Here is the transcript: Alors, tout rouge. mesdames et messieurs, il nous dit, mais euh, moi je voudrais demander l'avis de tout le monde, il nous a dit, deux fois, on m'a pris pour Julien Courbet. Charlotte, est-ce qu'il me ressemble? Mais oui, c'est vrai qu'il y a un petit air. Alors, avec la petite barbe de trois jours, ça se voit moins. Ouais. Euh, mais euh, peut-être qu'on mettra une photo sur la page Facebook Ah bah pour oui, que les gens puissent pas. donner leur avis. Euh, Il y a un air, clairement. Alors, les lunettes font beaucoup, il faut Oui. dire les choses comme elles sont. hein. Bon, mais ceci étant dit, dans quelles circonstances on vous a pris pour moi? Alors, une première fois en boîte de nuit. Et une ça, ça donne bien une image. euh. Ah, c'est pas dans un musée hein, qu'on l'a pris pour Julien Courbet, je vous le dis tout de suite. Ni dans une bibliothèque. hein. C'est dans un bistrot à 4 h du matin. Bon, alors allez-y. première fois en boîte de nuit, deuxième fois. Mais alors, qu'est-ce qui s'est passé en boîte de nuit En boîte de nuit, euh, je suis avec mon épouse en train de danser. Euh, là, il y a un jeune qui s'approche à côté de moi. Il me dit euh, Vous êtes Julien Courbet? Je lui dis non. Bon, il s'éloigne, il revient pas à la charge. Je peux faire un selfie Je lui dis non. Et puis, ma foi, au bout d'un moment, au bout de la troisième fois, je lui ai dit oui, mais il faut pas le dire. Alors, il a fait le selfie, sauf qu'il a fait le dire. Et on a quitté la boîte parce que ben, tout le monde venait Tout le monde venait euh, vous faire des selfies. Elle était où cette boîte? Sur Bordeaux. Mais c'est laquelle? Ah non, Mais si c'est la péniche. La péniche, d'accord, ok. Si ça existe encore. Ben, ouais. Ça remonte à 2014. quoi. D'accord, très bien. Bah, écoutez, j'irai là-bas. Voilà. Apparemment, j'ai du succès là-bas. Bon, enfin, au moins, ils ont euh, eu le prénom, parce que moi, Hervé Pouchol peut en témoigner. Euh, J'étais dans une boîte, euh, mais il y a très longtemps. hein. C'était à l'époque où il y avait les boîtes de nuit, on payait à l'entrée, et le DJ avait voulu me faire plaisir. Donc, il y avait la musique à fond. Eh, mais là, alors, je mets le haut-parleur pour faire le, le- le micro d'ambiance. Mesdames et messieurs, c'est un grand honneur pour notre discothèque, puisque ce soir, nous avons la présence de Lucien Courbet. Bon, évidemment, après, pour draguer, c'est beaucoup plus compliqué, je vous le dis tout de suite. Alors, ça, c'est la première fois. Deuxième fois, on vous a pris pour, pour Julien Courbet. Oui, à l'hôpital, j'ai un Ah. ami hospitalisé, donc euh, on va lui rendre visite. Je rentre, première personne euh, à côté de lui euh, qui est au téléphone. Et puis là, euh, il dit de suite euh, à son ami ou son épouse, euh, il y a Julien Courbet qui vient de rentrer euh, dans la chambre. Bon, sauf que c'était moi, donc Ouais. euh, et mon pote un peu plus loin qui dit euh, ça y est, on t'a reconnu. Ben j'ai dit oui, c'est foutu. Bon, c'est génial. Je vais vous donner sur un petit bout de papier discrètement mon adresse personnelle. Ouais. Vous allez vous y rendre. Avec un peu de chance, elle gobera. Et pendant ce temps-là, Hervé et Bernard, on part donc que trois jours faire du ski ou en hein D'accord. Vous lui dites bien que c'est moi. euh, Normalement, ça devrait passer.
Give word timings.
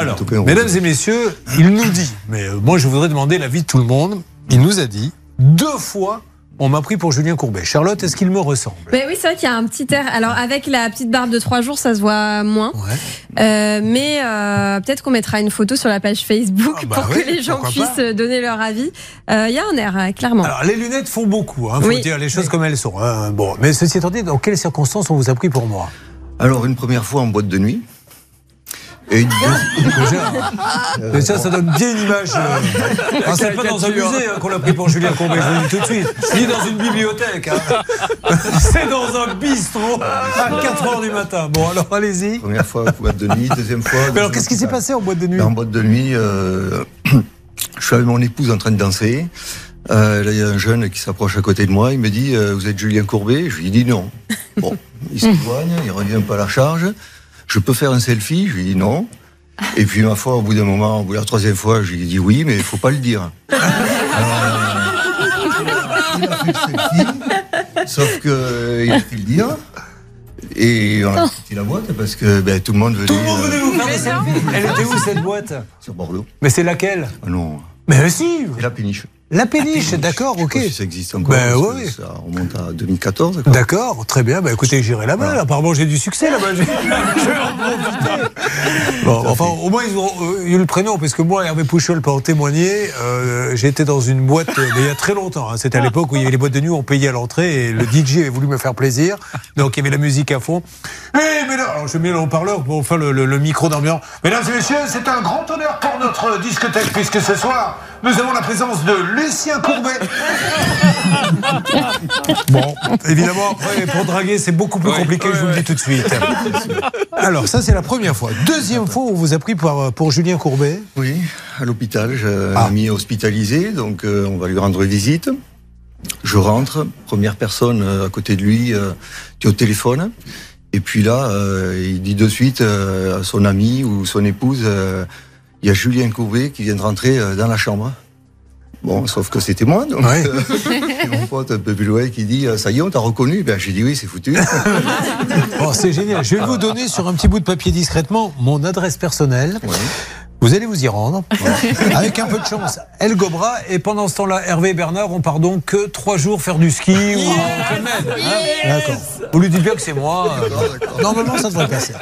Alors, 0.00 0.16
tout 0.16 0.24
rouge. 0.28 0.44
mesdames 0.46 0.68
et 0.74 0.80
messieurs, 0.80 1.36
il 1.58 1.68
nous 1.70 1.88
dit, 1.90 2.10
mais 2.28 2.42
euh, 2.44 2.56
moi 2.62 2.78
je 2.78 2.88
voudrais 2.88 3.08
demander 3.08 3.38
l'avis 3.38 3.62
de 3.62 3.66
tout 3.66 3.78
le 3.78 3.84
monde, 3.84 4.22
il 4.50 4.60
nous 4.60 4.80
a 4.80 4.86
dit, 4.86 5.12
deux 5.38 5.78
fois, 5.78 6.22
on 6.60 6.68
m'a 6.68 6.80
pris 6.82 6.96
pour 6.96 7.10
Julien 7.10 7.34
Courbet. 7.34 7.64
Charlotte, 7.64 8.00
est-ce 8.04 8.14
qu'il 8.14 8.30
me 8.30 8.38
ressemble? 8.38 8.76
Mais 8.92 9.04
oui, 9.08 9.14
c'est 9.20 9.26
vrai 9.26 9.34
qu'il 9.36 9.48
y 9.48 9.52
a 9.52 9.56
un 9.56 9.64
petit 9.66 9.86
air. 9.92 10.04
Alors, 10.12 10.30
avec 10.30 10.68
la 10.68 10.88
petite 10.88 11.10
barbe 11.10 11.30
de 11.30 11.40
trois 11.40 11.62
jours, 11.62 11.78
ça 11.80 11.96
se 11.96 12.00
voit 12.00 12.44
moins. 12.44 12.70
Ouais. 12.74 13.40
Euh, 13.40 13.80
mais 13.82 14.20
euh, 14.24 14.78
peut-être 14.80 15.02
qu'on 15.02 15.10
mettra 15.10 15.40
une 15.40 15.50
photo 15.50 15.74
sur 15.74 15.88
la 15.88 15.98
page 15.98 16.24
Facebook 16.24 16.76
Ah 16.80 16.86
bah 16.88 16.96
pour 17.02 17.16
oui, 17.16 17.24
que 17.24 17.28
les 17.30 17.42
gens 17.42 17.60
puissent 17.60 17.96
pas. 17.96 18.12
donner 18.12 18.40
leur 18.40 18.60
avis. 18.60 18.92
Euh, 19.32 19.46
Il 19.48 19.54
y 19.54 19.58
a 19.58 19.64
un 19.72 19.76
air, 19.76 20.14
clairement. 20.14 20.44
Alors, 20.44 20.62
les 20.62 20.76
lunettes 20.76 21.08
font 21.08 21.26
beaucoup, 21.26 21.68
il 21.76 21.82
faut 21.82 21.88
Oui. 21.88 22.00
dire 22.02 22.18
les 22.18 22.28
choses 22.28 22.48
comme 22.48 22.62
elles 22.62 22.78
sont. 22.78 23.00
hein. 23.00 23.32
Bon, 23.32 23.56
mais 23.60 23.72
ceci 23.72 23.98
étant 23.98 24.10
dit, 24.10 24.22
dans 24.22 24.38
quelles 24.38 24.56
circonstances 24.58 25.10
on 25.10 25.16
vous 25.16 25.30
a 25.30 25.34
pris 25.34 25.48
pour 25.48 25.66
moi? 25.66 25.90
Alors, 26.38 26.66
une 26.66 26.76
première 26.76 27.04
fois 27.04 27.22
en 27.22 27.26
boîte 27.26 27.48
de 27.48 27.58
nuit. 27.58 27.82
Et 29.10 29.20
une 29.20 29.30
ça, 31.20 31.38
ça 31.38 31.50
donne 31.50 31.70
bien 31.76 31.92
une 31.92 32.02
image. 32.04 32.30
euh. 32.34 33.20
Ah, 33.26 33.32
c'est 33.36 33.52
pas 33.54 33.62
dans 33.64 33.84
un 33.84 33.90
musée 33.90 34.02
hein, 34.28 34.38
qu'on 34.40 34.48
l'a 34.48 34.58
pris 34.58 34.72
pour 34.72 34.88
Julien 34.88 35.12
Courbet, 35.12 35.36
je 35.40 35.48
vous 35.48 35.54
le 35.54 35.60
dis 35.60 35.68
tout 35.68 35.80
de 35.80 35.84
suite. 35.84 36.14
Ni 36.34 36.46
dans 36.46 36.64
une 36.64 36.76
bibliothèque. 36.78 37.48
hein. 37.48 37.82
C'est 38.60 38.88
dans 38.88 39.06
un 39.16 39.34
bistrot 39.34 40.00
à 40.02 40.48
4 40.60 40.84
h 40.84 41.02
du 41.02 41.10
matin. 41.10 41.48
Bon, 41.52 41.68
alors 41.68 41.86
allez-y. 41.92 42.38
première 42.38 42.66
fois 42.66 42.84
en 42.88 43.02
boîte 43.02 43.16
de 43.18 43.28
nuit, 43.28 43.48
deuxième 43.56 43.82
fois. 43.82 44.00
Mais 44.14 44.20
alors, 44.20 44.32
qu'est-ce 44.32 44.48
qui 44.48 44.56
s'est 44.56 44.68
passé 44.68 44.94
en 44.94 45.00
boîte 45.00 45.18
de 45.18 45.26
nuit 45.26 45.40
En 45.40 45.50
boîte 45.50 45.70
de 45.70 45.82
nuit, 45.82 46.14
euh, 46.14 46.82
je 47.78 47.84
suis 47.86 47.94
avec 47.94 48.06
mon 48.06 48.20
épouse 48.20 48.50
en 48.50 48.58
train 48.58 48.70
de 48.70 48.76
danser. 48.76 49.26
Euh, 49.90 50.24
là, 50.24 50.30
il 50.32 50.38
y 50.38 50.42
a 50.42 50.46
un 50.46 50.56
jeune 50.58 50.88
qui 50.88 50.98
s'approche 50.98 51.36
à 51.36 51.42
côté 51.42 51.66
de 51.66 51.70
moi. 51.70 51.92
Il 51.92 51.98
me 51.98 52.08
dit 52.08 52.34
euh, 52.34 52.54
Vous 52.54 52.68
êtes 52.68 52.78
Julien 52.78 53.04
Courbet? 53.04 53.50
Je 53.50 53.56
lui 53.58 53.70
dis 53.70 53.84
non. 53.84 54.10
Bon, 54.56 54.76
il 55.12 55.20
s'éloigne, 55.20 55.70
il 55.84 55.90
revient 55.90 56.22
pas 56.26 56.34
à 56.34 56.38
la 56.38 56.48
charge. 56.48 56.86
Je 57.46 57.58
peux 57.58 57.74
faire 57.74 57.92
un 57.92 58.00
selfie 58.00 58.48
Je 58.48 58.54
lui 58.54 58.64
dis 58.64 58.76
non. 58.76 59.06
Et 59.76 59.84
puis, 59.84 60.02
ma 60.02 60.16
foi, 60.16 60.34
au 60.34 60.42
bout 60.42 60.54
d'un 60.54 60.64
moment, 60.64 61.00
au 61.00 61.04
bout 61.04 61.12
de 61.12 61.18
la 61.18 61.24
troisième 61.24 61.54
fois, 61.54 61.82
je 61.82 61.92
lui 61.92 62.02
ai 62.02 62.06
dit 62.06 62.18
oui, 62.18 62.44
mais 62.44 62.56
il 62.56 62.62
faut 62.62 62.76
pas 62.76 62.90
le 62.90 62.96
dire. 62.96 63.30
Alors, 63.50 63.60
il 66.18 66.24
a 66.24 66.36
fait 66.36 66.46
le 66.46 66.58
selfie, 66.66 67.06
sauf 67.86 68.20
qu'il 68.20 68.92
a 68.92 69.00
fait 69.00 69.16
le 69.16 69.22
dire. 69.22 69.56
Et 70.56 71.04
on 71.04 71.16
a 71.16 71.28
quitté 71.28 71.54
la 71.54 71.62
boîte 71.62 71.92
parce 71.92 72.16
que 72.16 72.40
ben, 72.40 72.60
tout 72.60 72.72
le 72.72 72.78
monde 72.78 72.94
venait 72.94 73.06
Tout 73.06 73.14
le 73.14 73.22
monde 73.22 73.40
venait 73.42 73.56
euh, 73.56 73.64
vous 73.64 73.72
faire 73.72 73.86
des 73.86 73.98
selfies. 73.98 74.46
Elle 74.54 74.64
était 74.64 74.84
où 74.84 74.98
cette 74.98 75.22
boîte? 75.22 75.52
Sur 75.80 75.94
Bordeaux. 75.94 76.26
Mais 76.42 76.50
c'est 76.50 76.62
laquelle? 76.62 77.08
Ah 77.24 77.30
non, 77.30 77.60
Mais 77.88 78.08
si 78.10 78.46
c'est 78.54 78.62
la 78.62 78.70
péniche. 78.70 79.04
La 79.30 79.46
péniche, 79.46 79.92
d'accord, 79.94 80.36
ok. 80.38 80.58
Si 80.62 80.70
ça 80.72 80.84
existe 80.84 81.14
encore. 81.14 81.30
Ben, 81.34 81.54
ouais. 81.56 81.86
Ça 81.86 82.14
remonte 82.24 82.54
à 82.56 82.72
2014. 82.72 83.42
quoi. 83.42 83.52
D'accord, 83.52 84.04
très 84.06 84.22
bien. 84.22 84.42
Bah, 84.42 84.52
écoutez, 84.52 84.82
j'irai 84.82 85.06
là-bas. 85.06 85.24
Voilà. 85.26 85.40
Apparemment, 85.40 85.74
j'ai 85.74 85.86
du 85.86 85.98
succès 85.98 86.30
là-bas. 86.30 86.48
Bon, 89.04 89.22
enfin, 89.26 89.44
au 89.44 89.68
moins, 89.68 89.82
ils 89.88 89.96
ont 89.98 90.10
euh, 90.22 90.44
eu 90.46 90.56
le 90.56 90.64
prénom, 90.64 90.96
parce 90.98 91.12
que 91.12 91.20
moi, 91.20 91.44
Hervé 91.44 91.64
Pouchol 91.64 92.00
peut 92.00 92.10
en 92.10 92.20
témoigner. 92.20 92.72
Euh, 93.02 93.54
J'étais 93.54 93.84
dans 93.84 94.00
une 94.00 94.24
boîte, 94.26 94.48
euh, 94.58 94.66
mais 94.74 94.80
il 94.82 94.86
y 94.86 94.90
a 94.90 94.94
très 94.94 95.12
longtemps. 95.14 95.50
hein. 95.50 95.56
C'était 95.58 95.76
à 95.78 95.82
l'époque 95.82 96.10
où 96.12 96.16
il 96.16 96.20
y 96.20 96.22
avait 96.22 96.30
les 96.30 96.36
boîtes 96.38 96.52
de 96.52 96.60
nuit, 96.60 96.70
on 96.70 96.82
payait 96.82 97.08
à 97.08 97.12
l'entrée, 97.12 97.66
et 97.66 97.72
le 97.72 97.84
DJ 97.84 98.18
avait 98.18 98.28
voulu 98.30 98.46
me 98.46 98.56
faire 98.56 98.74
plaisir. 98.74 99.16
Donc, 99.56 99.76
il 99.76 99.80
y 99.80 99.82
avait 99.86 99.90
la 99.94 99.98
musique 100.02 100.30
à 100.32 100.40
fond. 100.40 100.62
Eh, 101.14 101.18
mais 101.48 101.56
là, 101.58 101.64
alors, 101.74 101.88
je 101.88 101.98
mets 101.98 102.10
le 102.10 102.18
haut-parleur 102.18 102.62
pour 102.64 102.86
faire 102.86 102.96
le, 102.96 103.12
le- 103.12 103.26
le 103.26 103.38
micro 103.38 103.68
d'ambiance. 103.68 104.00
Mesdames 104.22 104.44
et 104.50 104.56
messieurs, 104.56 104.76
c'est 104.86 105.06
un 105.08 105.20
grand 105.20 105.44
honneur 105.50 105.78
pour 105.80 105.98
notre 106.00 106.40
discothèque, 106.40 106.92
puisque 106.94 107.20
ce 107.20 107.34
soir, 107.34 107.78
nous 108.02 108.10
avons 108.18 108.32
la 108.32 108.40
présence 108.42 108.84
de 108.84 108.92
Lucien 109.14 109.60
Courbet. 109.60 109.90
Bon, 112.50 112.74
évidemment, 113.08 113.50
après, 113.52 113.86
pour 113.86 114.04
draguer, 114.04 114.38
c'est 114.38 114.52
beaucoup 114.52 114.78
plus 114.78 114.90
compliqué, 114.92 115.28
je 115.32 115.40
vous 115.40 115.46
le 115.46 115.54
dis 115.54 115.64
tout 115.64 115.74
de 115.74 115.78
suite. 115.80 116.06
Alors, 117.12 117.48
ça, 117.48 117.62
c'est 117.62 117.74
la 117.74 117.82
première 117.82 118.16
fois. 118.16 118.30
Deuxième 118.46 118.86
fois, 118.86 119.02
on 119.04 119.12
vous 119.12 119.34
a 119.34 119.38
pris 119.38 119.54
pour, 119.54 119.92
pour 119.92 120.10
Julien 120.12 120.36
Courbet. 120.36 120.80
Oui, 120.96 121.16
à 121.60 121.64
l'hôpital, 121.64 122.14
j'ai 122.16 122.26
un 122.26 122.54
Ah. 122.56 122.64
ami 122.66 122.90
hospitalisé, 122.90 123.72
donc 123.72 124.04
euh, 124.04 124.26
on 124.26 124.38
va 124.38 124.48
lui 124.48 124.58
rendre 124.58 124.82
visite. 124.84 125.30
Je 126.22 126.36
rentre, 126.36 126.86
première 127.06 127.36
personne 127.36 127.82
euh, 127.82 128.06
à 128.06 128.10
côté 128.10 128.36
de 128.36 128.42
lui 128.42 128.72
euh, 128.74 128.92
qui 129.38 129.46
est 129.46 129.50
au 129.50 129.54
téléphone. 129.54 130.10
Et 130.72 130.80
puis 130.80 131.02
là, 131.02 131.28
euh, 131.30 131.80
il 131.86 132.02
dit 132.02 132.14
de 132.14 132.28
suite 132.28 132.60
euh, 132.60 133.20
à 133.20 133.24
son 133.24 133.44
ami 133.44 133.84
ou 133.84 134.04
son 134.06 134.24
épouse, 134.24 134.60
euh, 134.64 135.04
il 135.62 135.68
y 135.68 135.70
a 135.70 135.74
Julien 135.74 136.10
Courbet 136.10 136.50
qui 136.50 136.62
vient 136.64 136.74
de 136.74 136.82
rentrer 136.82 137.18
euh, 137.18 137.36
dans 137.36 137.46
la 137.46 137.56
chambre. 137.56 137.92
Bon, 138.84 139.06
sauf 139.06 139.30
que 139.30 139.40
c'était 139.40 139.64
moi, 139.64 139.86
donc 139.86 140.00
Ouais. 140.04 140.24
euh, 140.26 140.40
et 141.04 141.08
mon 141.08 141.26
pote 141.26 141.50
un 141.50 141.58
peu 141.58 141.74
plus 141.74 141.86
loin 141.86 142.08
qui 142.10 142.24
dit 142.24 142.46
euh, 142.46 142.58
ça 142.58 142.70
y 142.70 142.78
est, 142.78 142.82
on 142.82 142.90
t'a 142.90 142.98
reconnu. 142.98 143.42
Ben 143.42 143.58
j'ai 143.58 143.72
dit 143.72 143.82
oui, 143.82 143.96
c'est 143.96 144.06
foutu. 144.06 144.36
Bon, 145.58 145.72
c'est 145.72 145.92
génial. 145.92 146.22
Je 146.24 146.36
vais 146.36 146.44
vous 146.44 146.58
donner 146.58 146.86
sur 146.88 147.08
un 147.08 147.14
petit 147.14 147.28
bout 147.28 147.40
de 147.40 147.44
papier 147.44 147.72
discrètement 147.72 148.32
mon 148.40 148.62
adresse 148.62 148.96
personnelle. 148.98 149.58
Ouais. 149.62 149.76
Vous 150.40 150.52
allez 150.54 150.66
vous 150.66 150.84
y 150.84 150.88
rendre. 150.88 151.22
Avec 151.94 152.18
un 152.18 152.26
peu 152.26 152.38
de 152.38 152.44
chance, 152.44 152.78
elle 152.98 153.16
gobera. 153.16 153.54
Et 153.70 153.78
pendant 153.78 154.08
ce 154.08 154.16
temps-là, 154.16 154.42
Hervé 154.46 154.70
et 154.70 154.74
Bernard, 154.74 155.10
on 155.10 155.20
part 155.22 155.40
donc 155.40 155.64
que 155.64 155.86
trois 155.86 156.18
jours 156.18 156.42
faire 156.42 156.58
du 156.58 156.70
ski 156.70 156.92
ou 157.16 157.20
en 157.20 157.32
hein 157.32 158.04
D'accord. 158.64 158.96
Vous 159.32 159.40
lui 159.40 159.48
dites 159.48 159.62
bien 159.62 159.74
que 159.74 159.80
c'est 159.80 159.94
moi. 159.94 160.36
euh, 160.42 161.00
Normalement, 161.02 161.38
ça 161.38 161.48
devrait 161.48 161.68
passer. 161.68 161.94